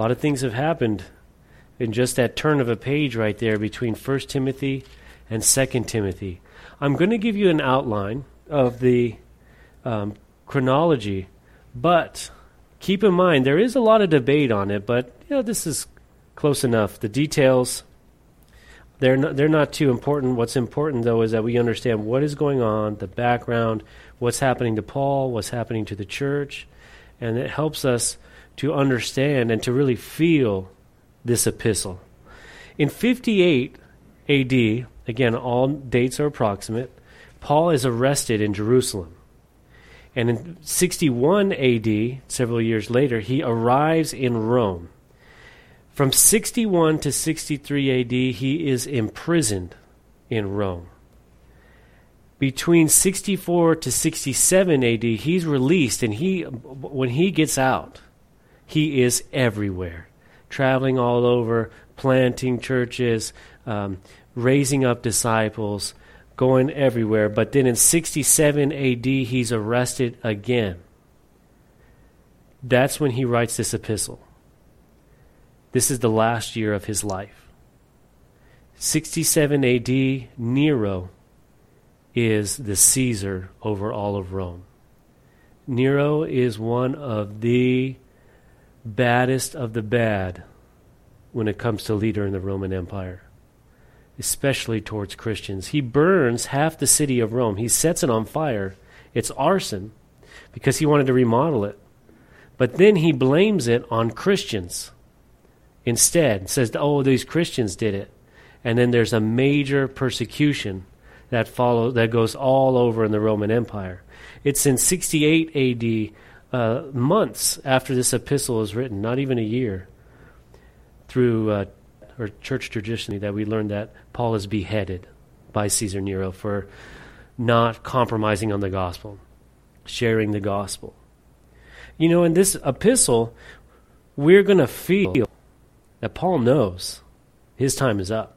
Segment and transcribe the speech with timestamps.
[0.00, 1.04] A lot of things have happened
[1.78, 4.82] in just that turn of a page right there between 1 Timothy
[5.28, 6.40] and 2 Timothy.
[6.80, 9.16] I'm going to give you an outline of the
[9.84, 10.14] um,
[10.46, 11.28] chronology,
[11.74, 12.30] but
[12.78, 15.66] keep in mind there is a lot of debate on it, but you know, this
[15.66, 15.86] is
[16.34, 16.98] close enough.
[17.00, 17.82] The details
[19.00, 20.36] they're not, they're not too important.
[20.36, 23.82] What's important though is that we understand what is going on, the background,
[24.18, 26.66] what's happening to Paul, what's happening to the church,
[27.20, 28.16] and it helps us
[28.60, 30.70] to understand and to really feel
[31.24, 31.98] this epistle.
[32.76, 33.74] In 58
[34.28, 36.92] AD, again all dates are approximate,
[37.40, 39.14] Paul is arrested in Jerusalem.
[40.14, 44.90] And in 61 AD, several years later, he arrives in Rome.
[45.92, 49.74] From 61 to 63 AD, he is imprisoned
[50.28, 50.88] in Rome.
[52.38, 58.00] Between 64 to 67 AD, he's released, and he, when he gets out,
[58.70, 60.08] he is everywhere,
[60.48, 63.32] traveling all over, planting churches,
[63.66, 63.98] um,
[64.36, 65.92] raising up disciples,
[66.36, 67.28] going everywhere.
[67.28, 70.78] But then in 67 AD, he's arrested again.
[72.62, 74.20] That's when he writes this epistle.
[75.72, 77.48] This is the last year of his life.
[78.76, 81.10] 67 AD, Nero
[82.14, 84.62] is the Caesar over all of Rome.
[85.66, 87.96] Nero is one of the
[88.84, 90.42] baddest of the bad
[91.32, 93.22] when it comes to leader in the Roman Empire
[94.20, 95.68] especially towards Christians.
[95.68, 97.56] He burns half the city of Rome.
[97.56, 98.76] He sets it on fire.
[99.14, 99.92] It's arson
[100.52, 101.78] because he wanted to remodel it.
[102.58, 104.92] But then he blames it on Christians
[105.86, 106.50] instead.
[106.50, 108.10] Says, "Oh, these Christians did it."
[108.62, 110.84] And then there's a major persecution
[111.30, 114.02] that follows that goes all over in the Roman Empire.
[114.44, 116.12] It's in 68 AD,
[116.52, 119.88] uh, months after this epistle is written, not even a year,
[121.08, 121.64] through uh,
[122.18, 125.06] or church tradition that we learned that Paul is beheaded
[125.52, 126.68] by Caesar Nero for
[127.38, 129.18] not compromising on the gospel,
[129.84, 130.94] sharing the gospel.
[131.96, 133.34] You know, in this epistle,
[134.16, 135.28] we're going to feel
[136.00, 137.00] that Paul knows
[137.56, 138.36] his time is up.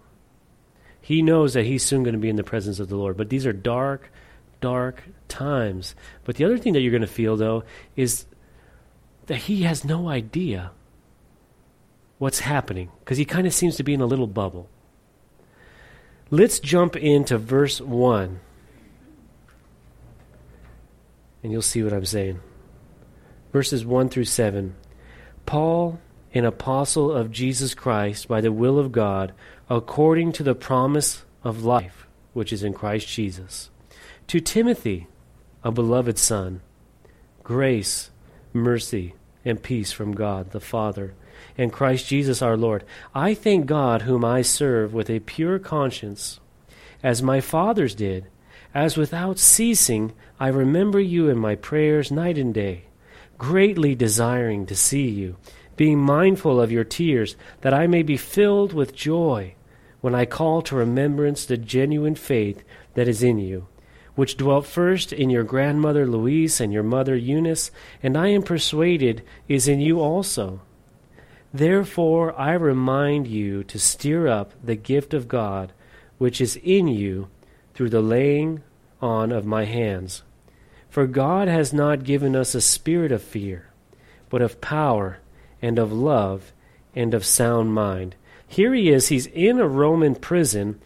[1.01, 3.17] He knows that he's soon going to be in the presence of the Lord.
[3.17, 4.11] But these are dark,
[4.61, 5.95] dark times.
[6.23, 7.63] But the other thing that you're going to feel, though,
[7.95, 8.25] is
[9.25, 10.71] that he has no idea
[12.19, 14.69] what's happening because he kind of seems to be in a little bubble.
[16.29, 18.39] Let's jump into verse 1
[21.43, 22.39] and you'll see what I'm saying.
[23.51, 24.75] Verses 1 through 7.
[25.45, 25.99] Paul,
[26.33, 29.33] an apostle of Jesus Christ by the will of God,
[29.69, 33.69] according to the promise of life which is in Christ Jesus.
[34.27, 35.07] To Timothy,
[35.63, 36.61] a beloved son,
[37.43, 38.09] grace,
[38.51, 39.13] mercy,
[39.45, 41.13] and peace from God the Father
[41.57, 42.83] and Christ Jesus our Lord.
[43.13, 46.39] I thank God, whom I serve with a pure conscience,
[47.01, 48.27] as my fathers did,
[48.73, 52.85] as without ceasing I remember you in my prayers night and day,
[53.37, 55.37] greatly desiring to see you,
[55.75, 59.55] being mindful of your tears, that I may be filled with joy
[60.01, 62.63] when I call to remembrance the genuine faith
[62.95, 63.67] that is in you,
[64.15, 69.23] which dwelt first in your grandmother Lois and your mother Eunice, and I am persuaded
[69.47, 70.61] is in you also.
[71.53, 75.71] Therefore, I remind you to stir up the gift of God
[76.17, 77.27] which is in you
[77.73, 78.63] through the laying
[79.01, 80.23] on of my hands.
[80.89, 83.67] For God has not given us a spirit of fear,
[84.29, 85.19] but of power
[85.61, 86.53] and of love
[86.95, 88.15] and of sound mind.
[88.47, 90.79] Here he is, he's in a Roman prison.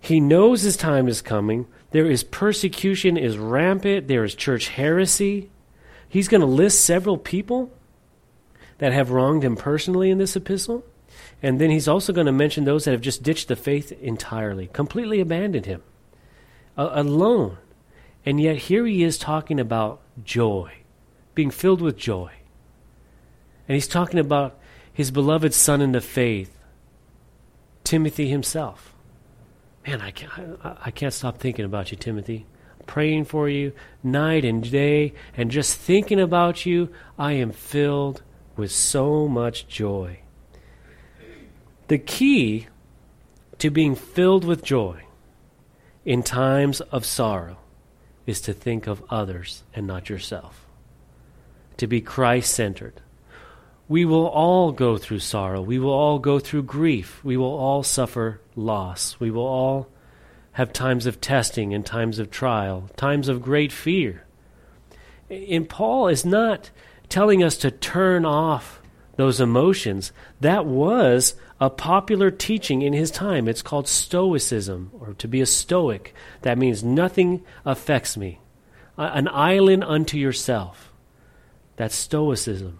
[0.00, 1.66] He knows his time is coming.
[1.90, 4.08] There is persecution is rampant.
[4.08, 5.50] There is church heresy.
[6.08, 7.72] He's going to list several people
[8.78, 10.84] that have wronged him personally in this epistle.
[11.42, 14.68] And then he's also going to mention those that have just ditched the faith entirely,
[14.72, 15.82] completely abandoned him,
[16.76, 17.58] uh, alone.
[18.24, 20.72] And yet here he is talking about joy,
[21.34, 22.32] being filled with joy.
[23.68, 24.58] And he's talking about
[24.92, 26.56] his beloved son in the faith,
[27.84, 28.89] Timothy himself.
[29.86, 32.46] Man, I can't, I can't stop thinking about you, Timothy.
[32.86, 33.72] Praying for you
[34.02, 38.22] night and day, and just thinking about you, I am filled
[38.56, 40.20] with so much joy.
[41.88, 42.66] The key
[43.58, 45.04] to being filled with joy
[46.04, 47.58] in times of sorrow
[48.26, 50.66] is to think of others and not yourself,
[51.76, 53.00] to be Christ centered.
[53.90, 55.60] We will all go through sorrow.
[55.60, 57.24] We will all go through grief.
[57.24, 59.18] We will all suffer loss.
[59.18, 59.88] We will all
[60.52, 64.22] have times of testing and times of trial, times of great fear.
[65.28, 66.70] And Paul is not
[67.08, 68.80] telling us to turn off
[69.16, 70.12] those emotions.
[70.40, 73.48] That was a popular teaching in his time.
[73.48, 76.14] It's called Stoicism, or to be a Stoic.
[76.42, 78.38] That means nothing affects me.
[78.96, 80.92] An island unto yourself.
[81.74, 82.78] That's Stoicism.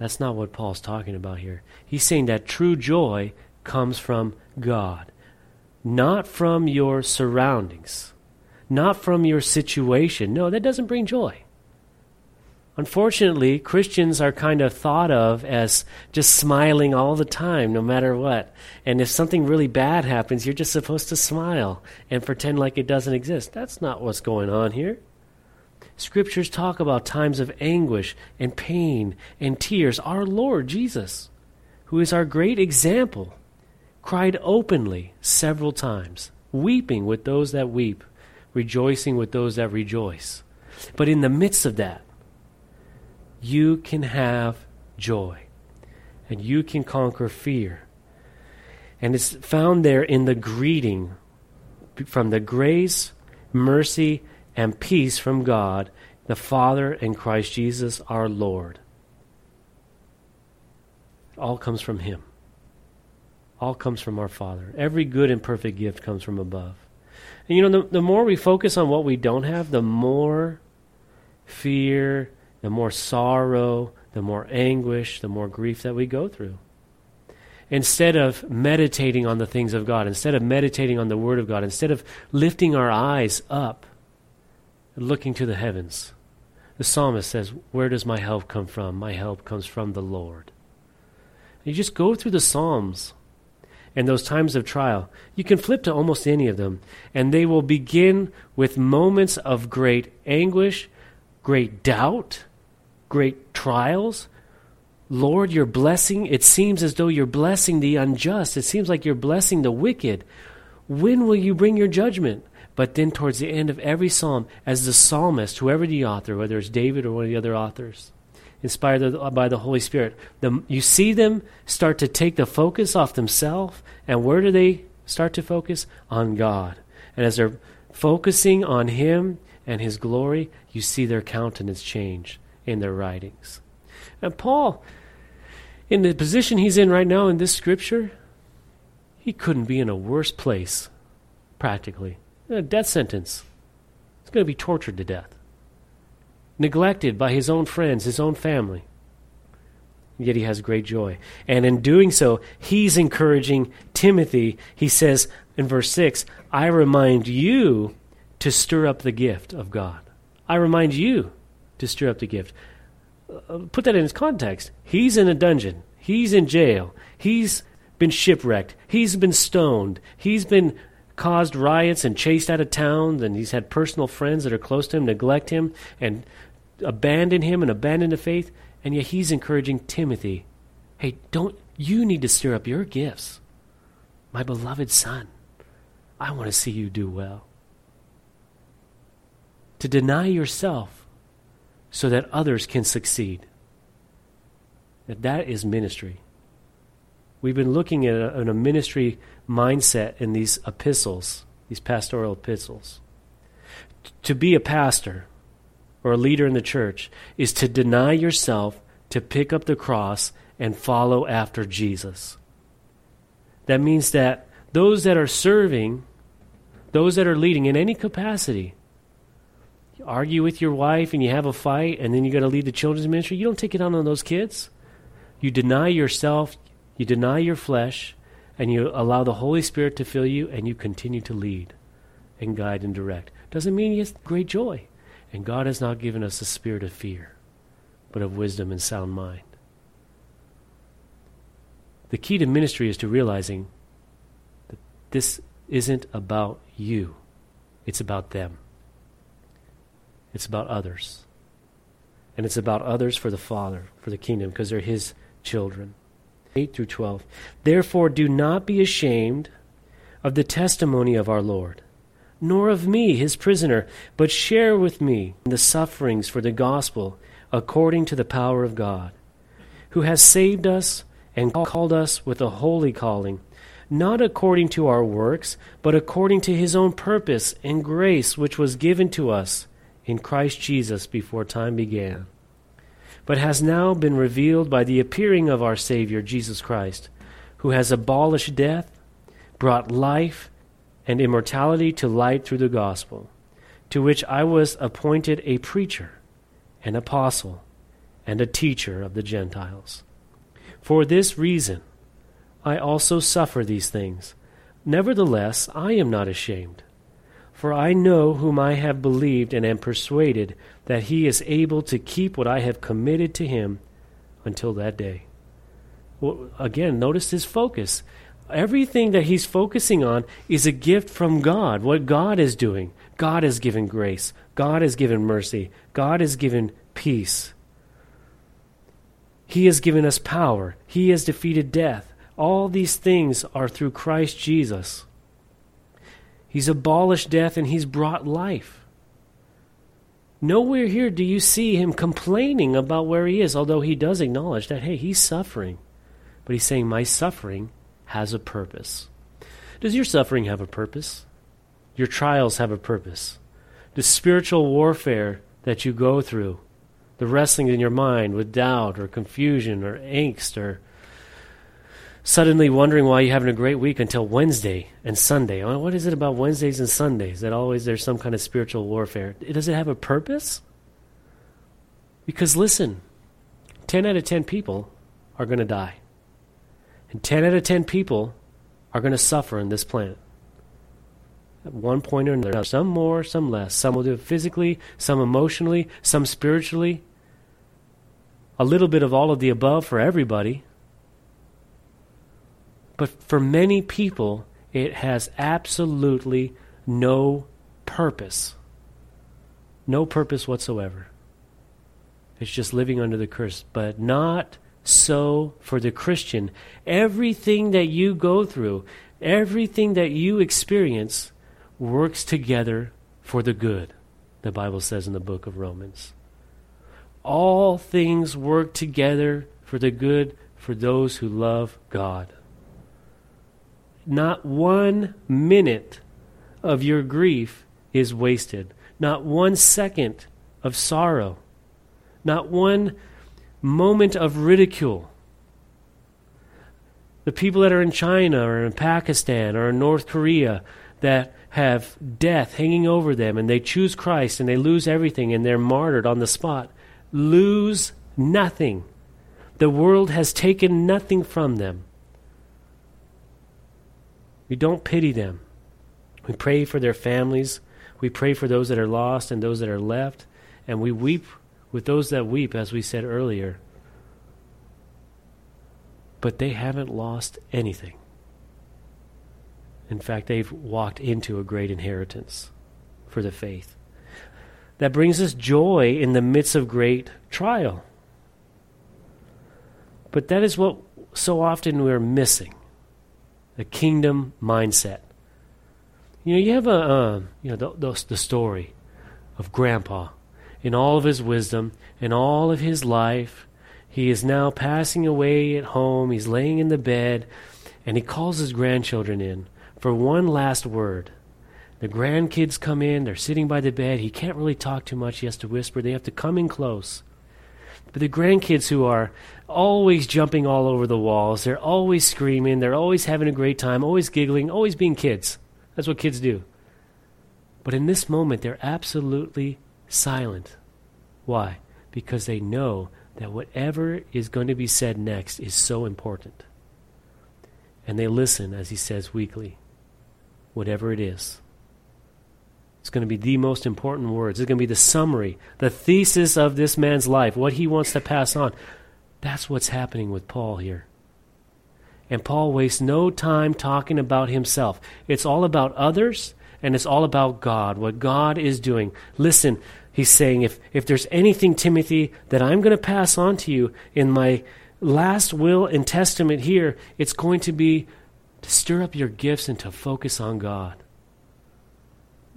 [0.00, 1.62] That's not what Paul's talking about here.
[1.84, 5.12] He's saying that true joy comes from God,
[5.84, 8.14] not from your surroundings,
[8.70, 10.32] not from your situation.
[10.32, 11.42] No, that doesn't bring joy.
[12.78, 18.16] Unfortunately, Christians are kind of thought of as just smiling all the time, no matter
[18.16, 18.54] what.
[18.86, 22.86] And if something really bad happens, you're just supposed to smile and pretend like it
[22.86, 23.52] doesn't exist.
[23.52, 24.98] That's not what's going on here.
[26.00, 29.98] Scriptures talk about times of anguish and pain and tears.
[29.98, 31.28] Our Lord Jesus,
[31.86, 33.34] who is our great example,
[34.00, 38.02] cried openly several times, weeping with those that weep,
[38.54, 40.42] rejoicing with those that rejoice.
[40.96, 42.00] But in the midst of that,
[43.42, 44.56] you can have
[44.96, 45.40] joy
[46.30, 47.82] and you can conquer fear.
[49.02, 51.14] And it's found there in the greeting
[52.06, 53.12] from the grace,
[53.52, 54.22] mercy,
[54.60, 55.90] and peace from God,
[56.26, 58.78] the Father, and Christ Jesus our Lord.
[61.38, 62.22] All comes from Him.
[63.58, 64.74] All comes from our Father.
[64.76, 66.76] Every good and perfect gift comes from above.
[67.48, 70.60] And you know, the, the more we focus on what we don't have, the more
[71.46, 72.30] fear,
[72.60, 76.58] the more sorrow, the more anguish, the more grief that we go through.
[77.70, 81.48] Instead of meditating on the things of God, instead of meditating on the Word of
[81.48, 83.86] God, instead of lifting our eyes up
[85.00, 86.12] looking to the heavens,
[86.76, 88.96] the psalmist says, Where does my help come from?
[88.96, 90.52] My help comes from the Lord.
[91.64, 93.12] You just go through the Psalms
[93.94, 95.10] and those times of trial.
[95.34, 96.80] You can flip to almost any of them,
[97.12, 100.88] and they will begin with moments of great anguish,
[101.42, 102.44] great doubt,
[103.08, 104.28] great trials.
[105.08, 106.26] Lord, you're blessing.
[106.26, 108.56] It seems as though you're blessing the unjust.
[108.56, 110.24] It seems like you're blessing the wicked.
[110.88, 112.44] When will you bring your judgment?
[112.80, 116.56] But then, towards the end of every psalm, as the psalmist, whoever the author, whether
[116.56, 118.10] it's David or one of the other authors,
[118.62, 123.12] inspired by the Holy Spirit, the, you see them start to take the focus off
[123.12, 123.82] themselves.
[124.08, 125.86] And where do they start to focus?
[126.10, 126.78] On God.
[127.18, 127.60] And as they're
[127.92, 129.36] focusing on Him
[129.66, 133.60] and His glory, you see their countenance change in their writings.
[134.22, 134.82] And Paul,
[135.90, 138.12] in the position he's in right now in this scripture,
[139.18, 140.88] he couldn't be in a worse place,
[141.58, 142.16] practically.
[142.50, 143.44] A death sentence.
[144.22, 145.36] He's going to be tortured to death,
[146.58, 148.84] neglected by his own friends, his own family.
[150.18, 151.18] Yet he has great joy.
[151.46, 154.58] And in doing so, he's encouraging Timothy.
[154.74, 157.94] He says in verse 6 I remind you
[158.40, 160.00] to stir up the gift of God.
[160.48, 161.30] I remind you
[161.78, 162.52] to stir up the gift.
[163.30, 164.72] Uh, put that in its context.
[164.82, 165.84] He's in a dungeon.
[165.98, 166.94] He's in jail.
[167.16, 167.62] He's
[167.98, 168.74] been shipwrecked.
[168.88, 170.00] He's been stoned.
[170.16, 170.76] He's been
[171.20, 173.22] caused riots and chased out of town.
[173.22, 176.24] And he's had personal friends that are close to him neglect him and
[176.82, 178.50] abandon him and abandon the faith.
[178.82, 180.46] And yet he's encouraging Timothy
[180.98, 183.40] hey, don't you need to stir up your gifts?
[184.32, 185.28] My beloved son,
[186.20, 187.46] I want to see you do well.
[189.78, 191.06] To deny yourself
[191.90, 193.46] so that others can succeed.
[195.06, 196.20] That that is ministry.
[197.42, 199.18] We've been looking at a, at a ministry
[199.48, 203.00] mindset in these epistles, these pastoral epistles.
[204.04, 205.26] T- to be a pastor
[206.04, 208.80] or a leader in the church is to deny yourself,
[209.10, 212.36] to pick up the cross, and follow after Jesus.
[213.66, 216.04] That means that those that are serving,
[216.92, 218.74] those that are leading in any capacity,
[219.96, 222.48] you argue with your wife and you have a fight and then you got to
[222.48, 224.70] lead the children's ministry, you don't take it on on those kids.
[225.40, 226.56] You deny yourself,
[227.00, 228.14] you deny your flesh,
[228.58, 231.72] and you allow the Holy Spirit to fill you and you continue to lead
[232.38, 233.30] and guide and direct.
[233.50, 234.86] Doesn't mean you have great joy.
[235.32, 237.36] And God has not given us a spirit of fear,
[238.12, 239.40] but of wisdom and sound mind.
[242.10, 243.68] The key to ministry is to realizing
[244.68, 244.78] that
[245.10, 245.40] this
[245.70, 247.16] isn't about you,
[247.86, 248.58] it's about them.
[250.34, 251.24] It's about others.
[252.36, 255.94] And it's about others for the Father, for the kingdom, because they're His children.
[256.56, 257.24] 8 through 12.
[257.64, 259.50] Therefore, do not be ashamed
[260.22, 261.82] of the testimony of our Lord,
[262.40, 267.18] nor of me, his prisoner, but share with me in the sufferings for the gospel
[267.52, 269.12] according to the power of God,
[269.90, 271.04] who has saved us
[271.34, 273.40] and called us with a holy calling,
[273.88, 278.76] not according to our works, but according to his own purpose and grace which was
[278.76, 279.66] given to us
[280.04, 282.26] in Christ Jesus before time began
[283.30, 287.08] but has now been revealed by the appearing of our Savior, Jesus Christ,
[287.58, 288.90] who has abolished death,
[289.56, 290.50] brought life
[291.06, 293.30] and immortality to light through the gospel,
[293.88, 296.10] to which I was appointed a preacher,
[296.82, 297.62] an apostle,
[298.26, 300.02] and a teacher of the Gentiles.
[300.82, 301.82] For this reason,
[302.64, 304.34] I also suffer these things.
[304.84, 306.82] Nevertheless, I am not ashamed.
[307.60, 311.98] For I know whom I have believed and am persuaded that he is able to
[311.98, 313.80] keep what I have committed to him
[314.46, 315.24] until that day.
[316.22, 318.02] Well, again, notice his focus.
[318.48, 322.94] Everything that he's focusing on is a gift from God, what God is doing.
[323.18, 327.52] God has given grace, God has given mercy, God has given peace.
[329.46, 332.10] He has given us power, He has defeated death.
[332.38, 335.04] All these things are through Christ Jesus.
[336.50, 338.80] He's abolished death and He's brought life.
[340.40, 344.68] Nowhere here do you see him complaining about where he is, although he does acknowledge
[344.68, 345.78] that, hey, he's suffering.
[346.44, 347.70] But he's saying, my suffering
[348.06, 349.08] has a purpose.
[349.80, 351.26] Does your suffering have a purpose?
[351.94, 353.38] Your trials have a purpose.
[353.94, 356.58] The spiritual warfare that you go through,
[357.18, 360.80] the wrestling in your mind with doubt or confusion or angst or
[362.22, 365.62] suddenly wondering why you're having a great week until Wednesday and Sunday.
[365.62, 368.86] Oh, what is it about Wednesdays and Sundays that always there's some kind of spiritual
[368.86, 369.34] warfare?
[369.50, 370.62] Does it have a purpose?
[372.26, 373.00] Because listen,
[373.86, 374.90] 10 out of 10 people
[375.38, 375.94] are going to die.
[377.10, 378.34] And 10 out of 10 people
[378.92, 380.18] are going to suffer in this planet.
[381.64, 382.64] At one point or another.
[382.64, 383.74] Some more, some less.
[383.74, 387.02] Some will do it physically, some emotionally, some spiritually.
[388.58, 390.62] A little bit of all of the above for everybody.
[393.00, 396.52] But for many people, it has absolutely
[396.86, 397.46] no
[397.86, 398.56] purpose.
[399.86, 401.06] No purpose whatsoever.
[402.38, 403.64] It's just living under the curse.
[403.72, 406.50] But not so for the Christian.
[406.86, 408.84] Everything that you go through,
[409.22, 411.32] everything that you experience,
[411.78, 412.92] works together
[413.22, 413.94] for the good,
[414.42, 416.12] the Bible says in the book of Romans.
[417.22, 422.34] All things work together for the good for those who love God
[424.10, 426.00] not one minute
[426.62, 430.26] of your grief is wasted, not one second
[430.62, 431.38] of sorrow,
[432.24, 432.96] not one
[433.62, 435.10] moment of ridicule.
[437.24, 440.62] The people that are in China or in Pakistan or in North Korea
[441.00, 445.44] that have death hanging over them and they choose Christ and they lose everything and
[445.44, 446.70] they're martyred on the spot
[447.12, 448.84] lose nothing.
[449.58, 451.84] The world has taken nothing from them.
[454.50, 455.40] We don't pity them.
[456.26, 457.60] We pray for their families.
[458.00, 460.26] We pray for those that are lost and those that are left.
[460.66, 461.24] And we weep
[461.70, 463.60] with those that weep, as we said earlier.
[466.20, 467.94] But they haven't lost anything.
[469.88, 472.50] In fact, they've walked into a great inheritance
[473.06, 473.76] for the faith.
[474.78, 477.84] That brings us joy in the midst of great trial.
[480.10, 480.78] But that is what
[481.14, 482.54] so often we're missing
[483.56, 485.00] the kingdom mindset.
[486.24, 488.74] You know, you have a, uh, you know, the, the, the story
[489.38, 490.08] of Grandpa
[490.62, 493.46] in all of his wisdom, in all of his life.
[493.88, 496.10] He is now passing away at home.
[496.10, 497.26] He's laying in the bed,
[497.84, 499.46] and he calls his grandchildren in
[499.78, 501.10] for one last word.
[501.80, 504.00] The grandkids come in, they're sitting by the bed.
[504.00, 505.20] He can't really talk too much.
[505.20, 505.80] He has to whisper.
[505.80, 507.02] They have to come in close.
[507.92, 509.10] But the grandkids who are
[509.48, 513.82] always jumping all over the walls, they're always screaming, they're always having a great time,
[513.82, 515.38] always giggling, always being kids.
[515.74, 516.44] That's what kids do.
[517.64, 519.58] But in this moment, they're absolutely
[519.88, 520.56] silent.
[521.26, 521.58] Why?
[521.90, 526.44] Because they know that whatever is going to be said next is so important.
[527.86, 529.58] And they listen, as he says weakly,
[530.54, 531.40] whatever it is.
[532.80, 534.40] It's going to be the most important words.
[534.40, 537.92] It's going to be the summary, the thesis of this man's life, what he wants
[537.92, 538.52] to pass on.
[539.20, 540.86] That's what's happening with Paul here.
[542.08, 544.80] And Paul wastes no time talking about himself.
[545.06, 548.92] It's all about others and it's all about God, what God is doing.
[549.16, 549.60] Listen,
[549.92, 553.72] he's saying, if, if there's anything, Timothy, that I'm going to pass on to you
[553.94, 554.42] in my
[554.80, 557.86] last will and testament here, it's going to be
[558.42, 560.82] to stir up your gifts and to focus on God.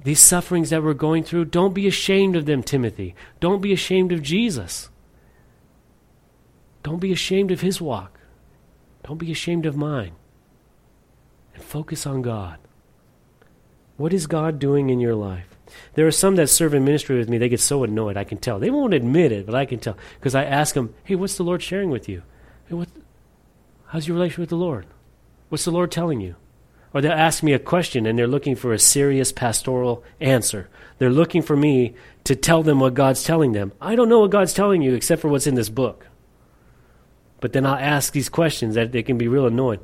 [0.03, 3.15] These sufferings that we're going through, don't be ashamed of them, Timothy.
[3.39, 4.89] Don't be ashamed of Jesus.
[6.83, 8.19] Don't be ashamed of his walk.
[9.07, 10.11] Don't be ashamed of mine.
[11.53, 12.59] And focus on God.
[13.95, 15.47] What is God doing in your life?
[15.93, 18.37] There are some that serve in ministry with me, they get so annoyed, I can
[18.37, 18.59] tell.
[18.59, 19.97] They won't admit it, but I can tell.
[20.19, 22.23] Because I ask them, hey, what's the Lord sharing with you?
[22.67, 22.89] Hey, what,
[23.87, 24.85] how's your relationship with the Lord?
[25.49, 26.35] What's the Lord telling you?
[26.93, 30.69] Or they'll ask me a question and they're looking for a serious pastoral answer.
[30.99, 31.95] They're looking for me
[32.25, 33.73] to tell them what God's telling them.
[33.81, 36.07] I don't know what God's telling you except for what's in this book.
[37.41, 39.79] But then I'll ask these questions that they can be real annoyed.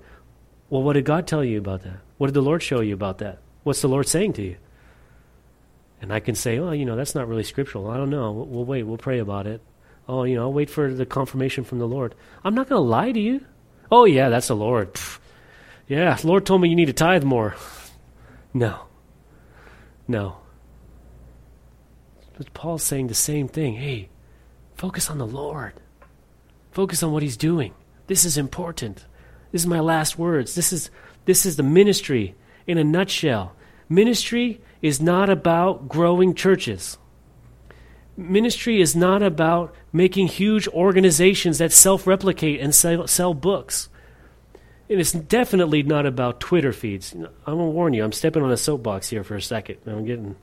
[0.69, 1.97] Well, what did God tell you about that?
[2.17, 3.39] What did the Lord show you about that?
[3.63, 4.57] What's the Lord saying to you?
[6.01, 7.89] And I can say, oh, you know, that's not really scriptural.
[7.89, 8.31] I don't know.
[8.31, 8.83] We'll, we'll wait.
[8.83, 9.61] We'll pray about it.
[10.07, 12.15] Oh, you know, I'll wait for the confirmation from the Lord.
[12.43, 13.43] I'm not going to lie to you.
[13.91, 14.93] Oh, yeah, that's the Lord.
[14.93, 15.18] Pfft.
[15.89, 17.55] Yeah, Lord told me you need to tithe more.
[18.53, 18.81] No.
[20.07, 20.37] No.
[22.37, 23.73] But Paul's saying the same thing.
[23.73, 24.09] Hey,
[24.75, 25.73] focus on the Lord.
[26.71, 27.73] Focus on what he's doing.
[28.05, 29.05] This is important.
[29.51, 30.53] This is my last words.
[30.53, 30.91] This is
[31.25, 32.35] this is the ministry
[32.67, 33.55] in a nutshell.
[33.89, 36.99] Ministry is not about growing churches.
[38.15, 43.89] Ministry is not about making huge organizations that self replicate and sell, sell, books.
[44.89, 47.13] And it's definitely not about Twitter feeds.
[47.13, 49.77] I'm going to warn you, I'm stepping on a soapbox here for a second.
[49.85, 50.35] I'm getting.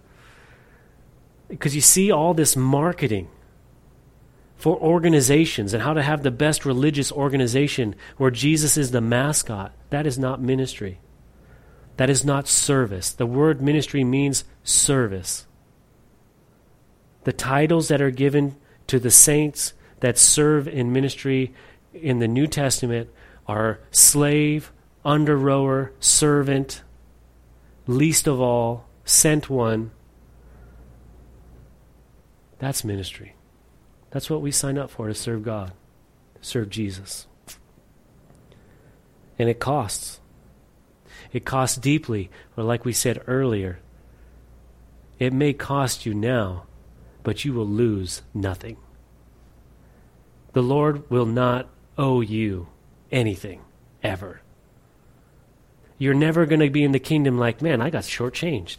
[1.49, 3.29] Because you see all this marketing
[4.57, 9.73] for organizations and how to have the best religious organization where Jesus is the mascot.
[9.91, 11.01] That is not ministry.
[11.97, 13.13] That is not service.
[13.13, 15.47] The word ministry means service.
[17.25, 21.53] The titles that are given to the saints that serve in ministry
[21.93, 23.11] in the New Testament
[23.47, 24.73] are slave,
[25.05, 26.83] under rower, servant,
[27.87, 29.91] least of all, sent one.
[32.59, 33.35] That's ministry.
[34.11, 35.73] That's what we sign up for to serve God,
[36.41, 37.27] serve Jesus.
[39.39, 40.21] And it costs.
[41.33, 43.79] It costs deeply, or like we said earlier,
[45.19, 46.65] it may cost you now,
[47.23, 48.77] but you will lose nothing.
[50.53, 52.69] The Lord will not owe you
[53.11, 53.61] anything,
[54.03, 54.41] ever.
[55.99, 58.79] You're never going to be in the kingdom like, man, I got shortchanged.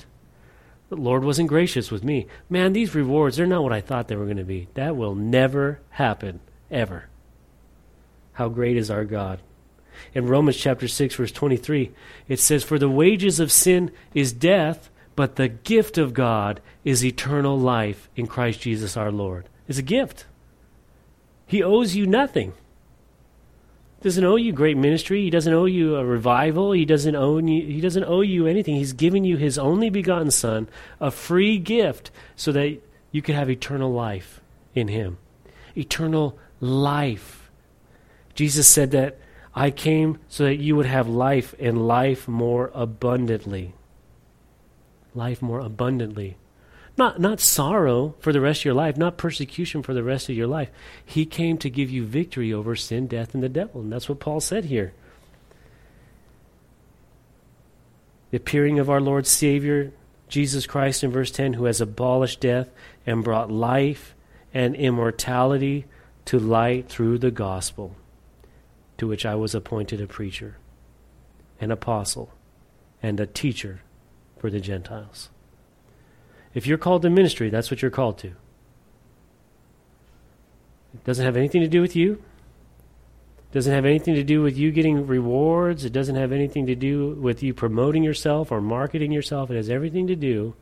[0.90, 2.28] The Lord wasn't gracious with me.
[2.50, 4.68] Man, these rewards, they're not what I thought they were going to be.
[4.76, 6.40] That will never happen,
[6.72, 7.10] ever.
[8.34, 9.40] How great is our God.
[10.14, 11.92] In Romans chapter 6, verse 23,
[12.28, 17.04] it says, For the wages of sin is death, but the gift of God is
[17.04, 19.50] eternal life in Christ Jesus our Lord.
[19.68, 20.26] It's a gift.
[21.48, 22.54] He owes you nothing
[24.02, 25.24] doesn't owe you great ministry.
[25.24, 26.72] He doesn't owe you a revival.
[26.72, 28.76] He doesn't owe you, he doesn't owe you anything.
[28.76, 30.68] He's given you his only begotten son,
[31.00, 32.80] a free gift so that
[33.12, 34.42] you could have eternal life
[34.76, 35.18] in him.
[35.76, 37.50] Eternal life.
[38.36, 39.18] Jesus said that
[39.56, 43.74] I came so that you would have life and life more abundantly.
[45.16, 46.38] Life more abundantly.
[46.98, 50.36] Not, not sorrow for the rest of your life, not persecution for the rest of
[50.36, 50.70] your life.
[51.06, 53.82] He came to give you victory over sin, death, and the devil.
[53.82, 54.94] And that's what Paul said here.
[58.32, 59.94] The appearing of our Lord Savior,
[60.28, 62.70] Jesus Christ, in verse 10, who has abolished death
[63.06, 64.16] and brought life
[64.52, 65.86] and immortality
[66.26, 67.96] to light through the gospel,
[68.98, 70.58] to which I was appointed a preacher,
[71.62, 72.34] an apostle,
[73.04, 73.82] and a teacher
[74.40, 75.30] for the Gentiles.
[76.58, 78.30] If you're called to ministry, that's what you're called to.
[80.96, 82.14] It doesn't have anything to do with you.
[82.14, 85.86] It doesn't have anything to do with you getting rewards.
[85.86, 89.52] It doesn't have anything to do with you promoting yourself or marketing yourself.
[89.52, 90.56] It has everything to do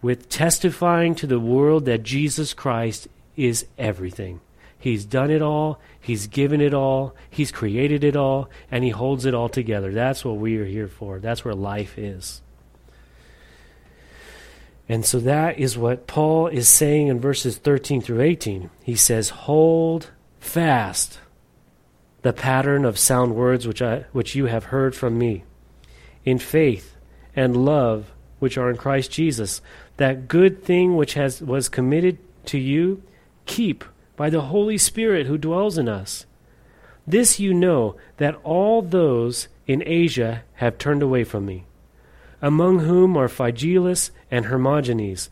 [0.00, 4.40] with testifying to the world that Jesus Christ is everything.
[4.78, 9.26] He's done it all, He's given it all, He's created it all, and He holds
[9.26, 9.90] it all together.
[9.90, 11.18] That's what we are here for.
[11.18, 12.42] That's where life is.
[14.92, 18.68] And so that is what Paul is saying in verses 13 through 18.
[18.82, 21.18] He says, Hold fast
[22.20, 25.44] the pattern of sound words which, I, which you have heard from me,
[26.26, 26.94] in faith
[27.34, 29.62] and love which are in Christ Jesus.
[29.96, 33.02] That good thing which has, was committed to you,
[33.46, 36.26] keep by the Holy Spirit who dwells in us.
[37.06, 41.64] This you know that all those in Asia have turned away from me
[42.42, 45.30] among whom are Phygellus and Hermogenes.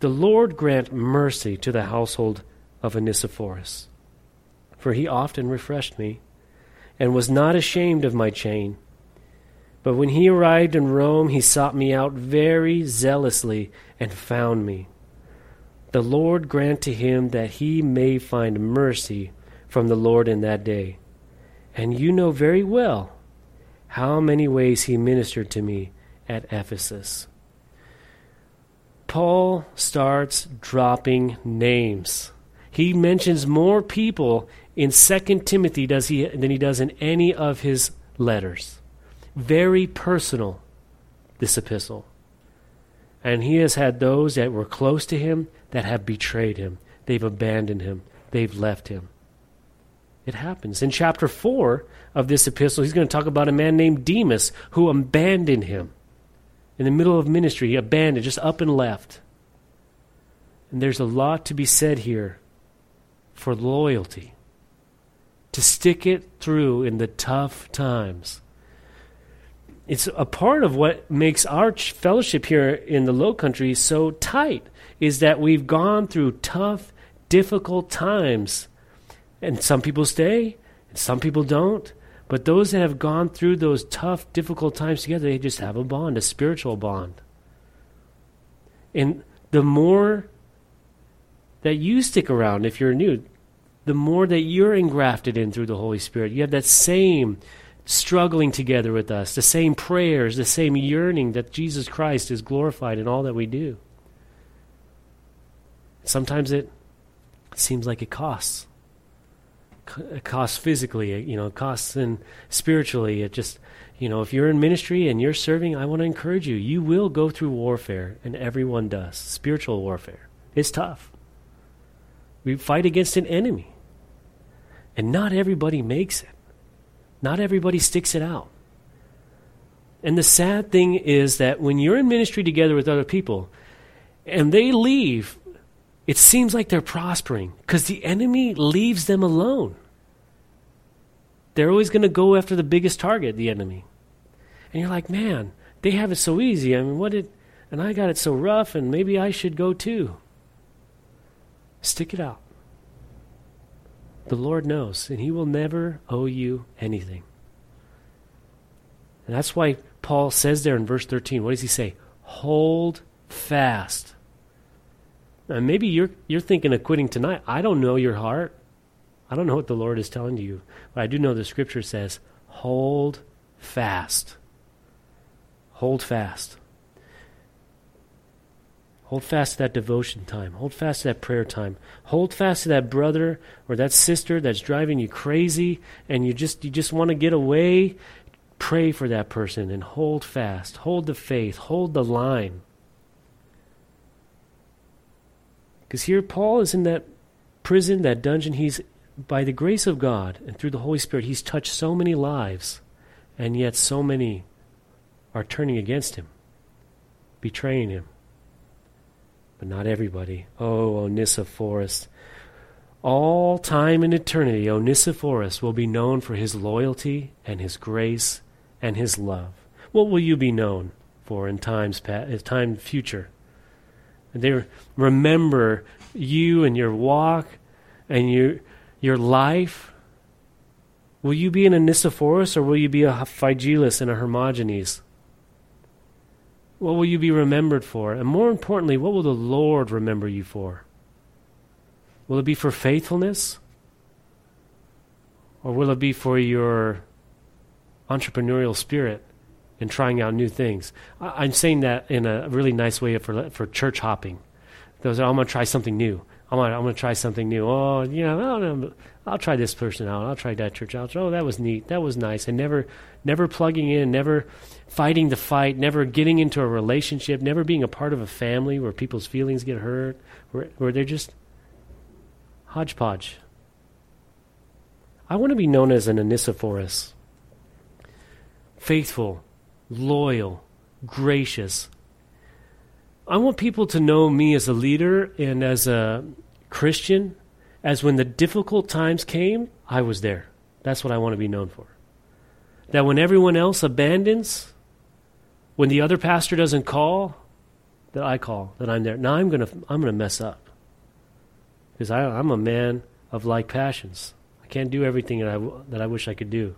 [0.00, 2.42] The Lord grant mercy to the household
[2.82, 3.88] of Onesiphorus.
[4.78, 6.20] For he often refreshed me,
[6.98, 8.76] and was not ashamed of my chain.
[9.82, 14.88] But when he arrived in Rome, he sought me out very zealously and found me.
[15.92, 19.32] The Lord grant to him that he may find mercy
[19.66, 20.98] from the Lord in that day.
[21.74, 23.12] And you know very well
[23.88, 25.92] how many ways he ministered to me
[26.30, 27.26] at Ephesus.
[29.08, 32.30] Paul starts dropping names.
[32.70, 37.60] He mentions more people in 2 Timothy does he, than he does in any of
[37.60, 38.78] his letters.
[39.34, 40.62] Very personal,
[41.40, 42.06] this epistle.
[43.24, 46.78] And he has had those that were close to him that have betrayed him.
[47.06, 48.02] They've abandoned him.
[48.30, 49.08] They've left him.
[50.24, 50.80] It happens.
[50.80, 54.52] In chapter 4 of this epistle, he's going to talk about a man named Demas
[54.70, 55.92] who abandoned him.
[56.80, 59.20] In the middle of ministry, abandoned, just up and left.
[60.70, 62.38] And there's a lot to be said here
[63.34, 64.32] for loyalty.
[65.52, 68.40] To stick it through in the tough times.
[69.88, 74.66] It's a part of what makes our fellowship here in the Low Country so tight
[75.00, 76.94] is that we've gone through tough,
[77.28, 78.68] difficult times.
[79.42, 80.56] And some people stay,
[80.88, 81.92] and some people don't.
[82.30, 85.82] But those that have gone through those tough, difficult times together, they just have a
[85.82, 87.20] bond, a spiritual bond.
[88.94, 90.28] And the more
[91.62, 93.24] that you stick around, if you're new,
[93.84, 96.30] the more that you're engrafted in through the Holy Spirit.
[96.30, 97.40] You have that same
[97.84, 102.98] struggling together with us, the same prayers, the same yearning that Jesus Christ is glorified
[102.98, 103.76] in all that we do.
[106.04, 106.70] Sometimes it
[107.56, 108.68] seems like it costs.
[109.98, 113.22] It costs physically, you know, it costs in spiritually.
[113.22, 113.58] It just,
[113.98, 116.56] you know, if you're in ministry and you're serving, I want to encourage you.
[116.56, 119.16] You will go through warfare, and everyone does.
[119.16, 120.28] Spiritual warfare.
[120.54, 121.10] It's tough.
[122.44, 123.72] We fight against an enemy.
[124.96, 126.28] And not everybody makes it.
[127.22, 128.48] Not everybody sticks it out.
[130.02, 133.50] And the sad thing is that when you're in ministry together with other people
[134.24, 135.38] and they leave,
[136.06, 139.76] it seems like they're prospering because the enemy leaves them alone.
[141.54, 143.84] They're always going to go after the biggest target, the enemy.
[144.72, 146.76] And you're like, man, they have it so easy.
[146.76, 147.30] I mean, what did,
[147.70, 150.16] and I got it so rough, and maybe I should go too.
[151.82, 152.40] Stick it out.
[154.28, 157.24] The Lord knows, and He will never owe you anything.
[159.26, 161.94] And that's why Paul says there in verse 13, what does he say?
[162.22, 164.14] Hold fast.
[165.48, 167.42] Now, maybe you're, you're thinking of quitting tonight.
[167.46, 168.54] I don't know your heart.
[169.30, 170.62] I don't know what the Lord is telling you.
[170.92, 173.20] But I do know the scripture says, hold
[173.58, 174.36] fast.
[175.74, 176.56] Hold fast.
[179.04, 180.52] Hold fast to that devotion time.
[180.52, 181.76] Hold fast to that prayer time.
[182.04, 186.64] Hold fast to that brother or that sister that's driving you crazy and you just
[186.64, 187.96] you just want to get away.
[188.60, 190.78] Pray for that person and hold fast.
[190.78, 191.56] Hold the faith.
[191.56, 192.60] Hold the line.
[195.80, 197.04] Because here Paul is in that
[197.64, 198.52] prison, that dungeon.
[198.52, 198.80] He's
[199.16, 202.80] by the grace of God and through the Holy Spirit, he's touched so many lives,
[203.38, 204.44] and yet so many
[205.34, 206.28] are turning against him,
[207.40, 208.06] betraying him
[209.60, 210.46] but not everybody.
[210.58, 212.08] Oh, Onesiphorus.
[213.02, 218.40] All time and eternity, Onesiphorus will be known for his loyalty and his grace
[218.80, 219.52] and his love.
[219.92, 220.92] What will you be known
[221.26, 223.28] for in times past, time future?
[224.34, 224.64] They
[224.96, 227.46] remember you and your walk
[228.08, 228.60] and your
[229.00, 229.92] your life.
[231.22, 235.02] Will you be an Onesiphorus or will you be a Phygellus and a Hermogenes?
[236.78, 238.14] What will you be remembered for?
[238.14, 240.84] And more importantly, what will the Lord remember you for?
[242.26, 243.58] Will it be for faithfulness?
[245.62, 247.02] Or will it be for your
[248.08, 249.22] entrepreneurial spirit
[249.78, 250.92] in trying out new things?
[251.20, 254.38] I, am saying that in a really nice way for, for church hopping.
[255.02, 256.22] Those are, I'm going to try something new.
[256.50, 257.68] I'm going I'm to try something new.
[257.68, 258.92] Oh, you know,
[259.24, 260.26] I'll try this person out.
[260.26, 261.14] I'll try that church out.
[261.14, 261.86] Oh, that was neat.
[261.88, 262.48] That was nice.
[262.48, 262.88] And never,
[263.24, 264.46] never plugging in, never
[264.88, 268.80] fighting the fight, never getting into a relationship, never being a part of a family
[268.80, 271.32] where people's feelings get hurt, where, where they're just
[272.64, 273.36] hodgepodge.
[275.28, 277.14] I want to be known as an Onesiphorus.
[278.76, 279.44] Faithful,
[279.88, 280.64] loyal,
[281.06, 281.88] gracious.
[283.30, 286.24] I want people to know me as a leader and as a
[286.68, 287.36] Christian
[287.82, 290.46] as when the difficult times came, I was there.
[290.82, 291.86] That's what I want to be known for.
[292.90, 294.72] That when everyone else abandons,
[295.76, 297.36] when the other pastor doesn't call,
[298.12, 299.16] that I call, that I'm there.
[299.16, 300.68] Now I'm gonna I'm gonna mess up
[301.92, 304.34] because I'm a man of like passions.
[304.64, 305.58] I can't do everything that I
[305.90, 306.74] that I wish I could do.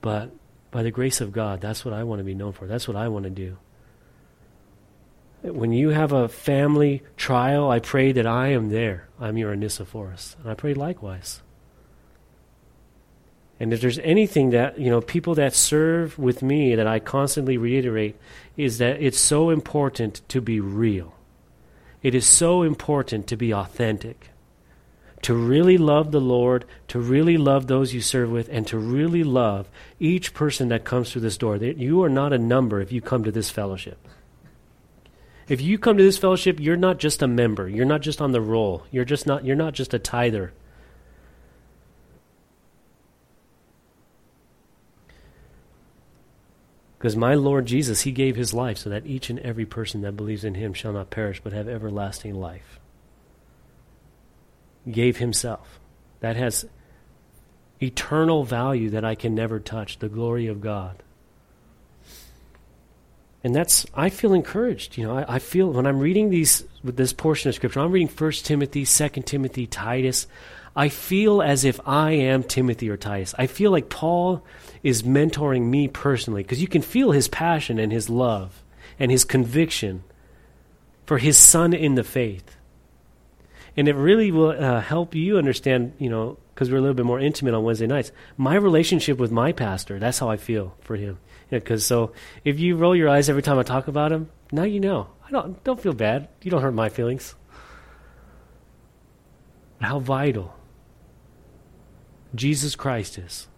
[0.00, 0.30] But
[0.70, 2.68] by the grace of God, that's what I want to be known for.
[2.68, 3.58] That's what I want to do.
[5.42, 9.08] When you have a family trial, I pray that I am there.
[9.18, 10.36] I'm your Onesiphorus.
[10.40, 11.40] And I pray likewise.
[13.58, 17.56] And if there's anything that, you know, people that serve with me that I constantly
[17.56, 18.16] reiterate
[18.56, 21.14] is that it's so important to be real.
[22.02, 24.28] It is so important to be authentic.
[25.22, 29.22] To really love the Lord, to really love those you serve with, and to really
[29.22, 31.56] love each person that comes through this door.
[31.56, 33.98] You are not a number if you come to this fellowship.
[35.50, 37.68] If you come to this fellowship, you're not just a member.
[37.68, 38.84] You're not just on the roll.
[38.92, 40.52] You're just not you're not just a tither.
[46.96, 50.12] Because my Lord Jesus, He gave His life so that each and every person that
[50.12, 52.78] believes in Him shall not perish but have everlasting life.
[54.84, 55.80] He gave Himself.
[56.20, 56.66] That has
[57.82, 61.02] eternal value that I can never touch, the glory of God.
[63.42, 64.98] And that's, I feel encouraged.
[64.98, 67.90] You know, I, I feel when I'm reading these, with this portion of Scripture, I'm
[67.90, 70.26] reading 1 Timothy, 2 Timothy, Titus.
[70.76, 73.34] I feel as if I am Timothy or Titus.
[73.38, 74.44] I feel like Paul
[74.82, 78.62] is mentoring me personally because you can feel his passion and his love
[78.98, 80.04] and his conviction
[81.06, 82.56] for his son in the faith.
[83.76, 87.06] And it really will uh, help you understand, you know, because we're a little bit
[87.06, 89.98] more intimate on Wednesday nights, my relationship with my pastor.
[89.98, 91.18] That's how I feel for him.
[91.50, 92.12] Because so
[92.44, 95.08] if you roll your eyes every time I talk about him, now you know.
[95.26, 96.28] I don't don't feel bad.
[96.42, 97.34] You don't hurt my feelings.
[99.80, 100.54] How vital
[102.34, 103.48] Jesus Christ is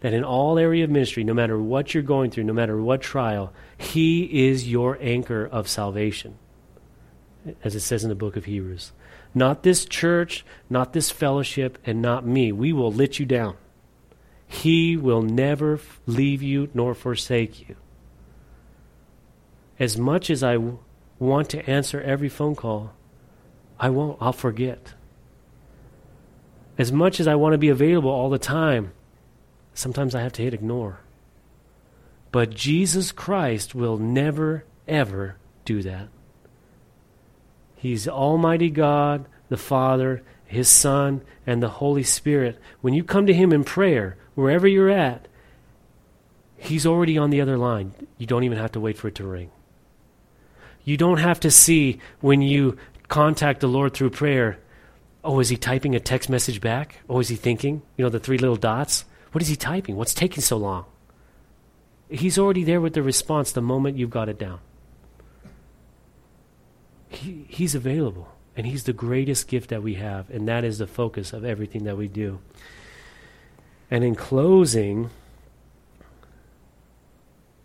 [0.00, 3.00] that in all area of ministry, no matter what you're going through, no matter what
[3.00, 6.36] trial, He is your anchor of salvation,
[7.62, 8.92] as it says in the book of Hebrews.
[9.34, 12.52] Not this church, not this fellowship, and not me.
[12.52, 13.56] We will let you down.
[14.46, 17.76] He will never leave you nor forsake you.
[19.78, 20.78] As much as I w-
[21.18, 22.92] want to answer every phone call,
[23.78, 24.18] I won't.
[24.20, 24.94] I'll forget.
[26.78, 28.92] As much as I want to be available all the time,
[29.74, 31.00] sometimes I have to hit ignore.
[32.32, 36.08] But Jesus Christ will never, ever do that.
[37.76, 40.22] He's Almighty God, the Father,
[40.54, 42.58] His Son, and the Holy Spirit.
[42.80, 45.28] When you come to Him in prayer, wherever you're at,
[46.56, 47.92] He's already on the other line.
[48.16, 49.50] You don't even have to wait for it to ring.
[50.84, 54.58] You don't have to see when you contact the Lord through prayer,
[55.22, 57.00] oh, is He typing a text message back?
[57.08, 57.82] Oh, is He thinking?
[57.98, 59.04] You know, the three little dots?
[59.34, 59.96] What is he typing?
[59.96, 60.84] What's taking so long?
[62.08, 64.60] He's already there with the response the moment you've got it down.
[67.08, 70.86] He, he's available, and he's the greatest gift that we have, and that is the
[70.86, 72.38] focus of everything that we do.
[73.90, 75.10] And in closing,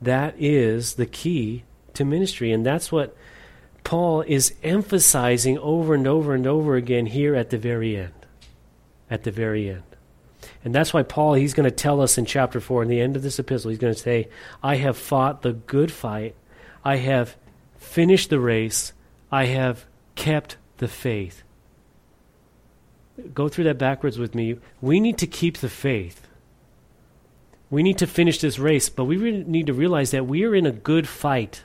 [0.02, 3.16] that is the key to ministry, and that's what
[3.84, 8.14] Paul is emphasizing over and over and over again here at the very end.
[9.10, 9.84] At the very end.
[10.64, 13.16] And that's why Paul, he's going to tell us in chapter 4, in the end
[13.16, 14.30] of this epistle, he's going to say,
[14.62, 16.36] I have fought the good fight.
[16.84, 17.36] I have
[17.78, 18.94] finished the race.
[19.32, 21.44] I have kept the faith.
[23.34, 24.58] Go through that backwards with me.
[24.82, 26.28] We need to keep the faith.
[27.70, 30.66] We need to finish this race, but we need to realize that we are in
[30.66, 31.64] a good fight.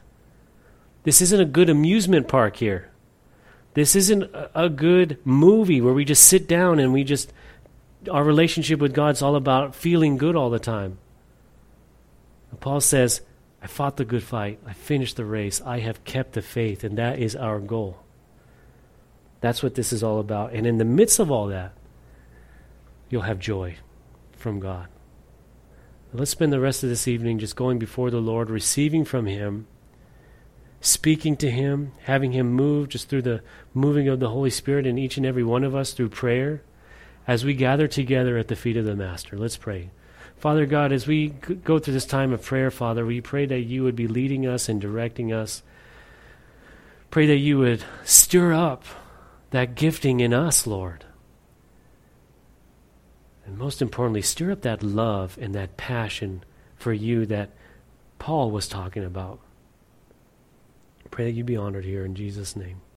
[1.04, 2.90] This isn't a good amusement park here.
[3.74, 7.32] This isn't a good movie where we just sit down and we just
[8.10, 10.98] our relationship with God's all about feeling good all the time.
[12.50, 13.22] And Paul says,
[13.62, 14.60] I fought the good fight.
[14.66, 15.62] I finished the race.
[15.64, 16.84] I have kept the faith.
[16.84, 18.03] And that is our goal.
[19.44, 20.54] That's what this is all about.
[20.54, 21.74] And in the midst of all that,
[23.10, 23.76] you'll have joy
[24.32, 24.88] from God.
[26.14, 29.66] Let's spend the rest of this evening just going before the Lord, receiving from Him,
[30.80, 33.42] speaking to Him, having Him move just through the
[33.74, 36.62] moving of the Holy Spirit in each and every one of us through prayer
[37.26, 39.36] as we gather together at the feet of the Master.
[39.36, 39.90] Let's pray.
[40.38, 43.82] Father God, as we go through this time of prayer, Father, we pray that you
[43.82, 45.62] would be leading us and directing us.
[47.10, 48.86] Pray that you would stir up
[49.54, 51.04] that gifting in us, Lord.
[53.46, 56.42] And most importantly, stir up that love and that passion
[56.76, 57.50] for you that
[58.18, 59.40] Paul was talking about.
[61.10, 62.80] Pray that you be honored here in Jesus' name.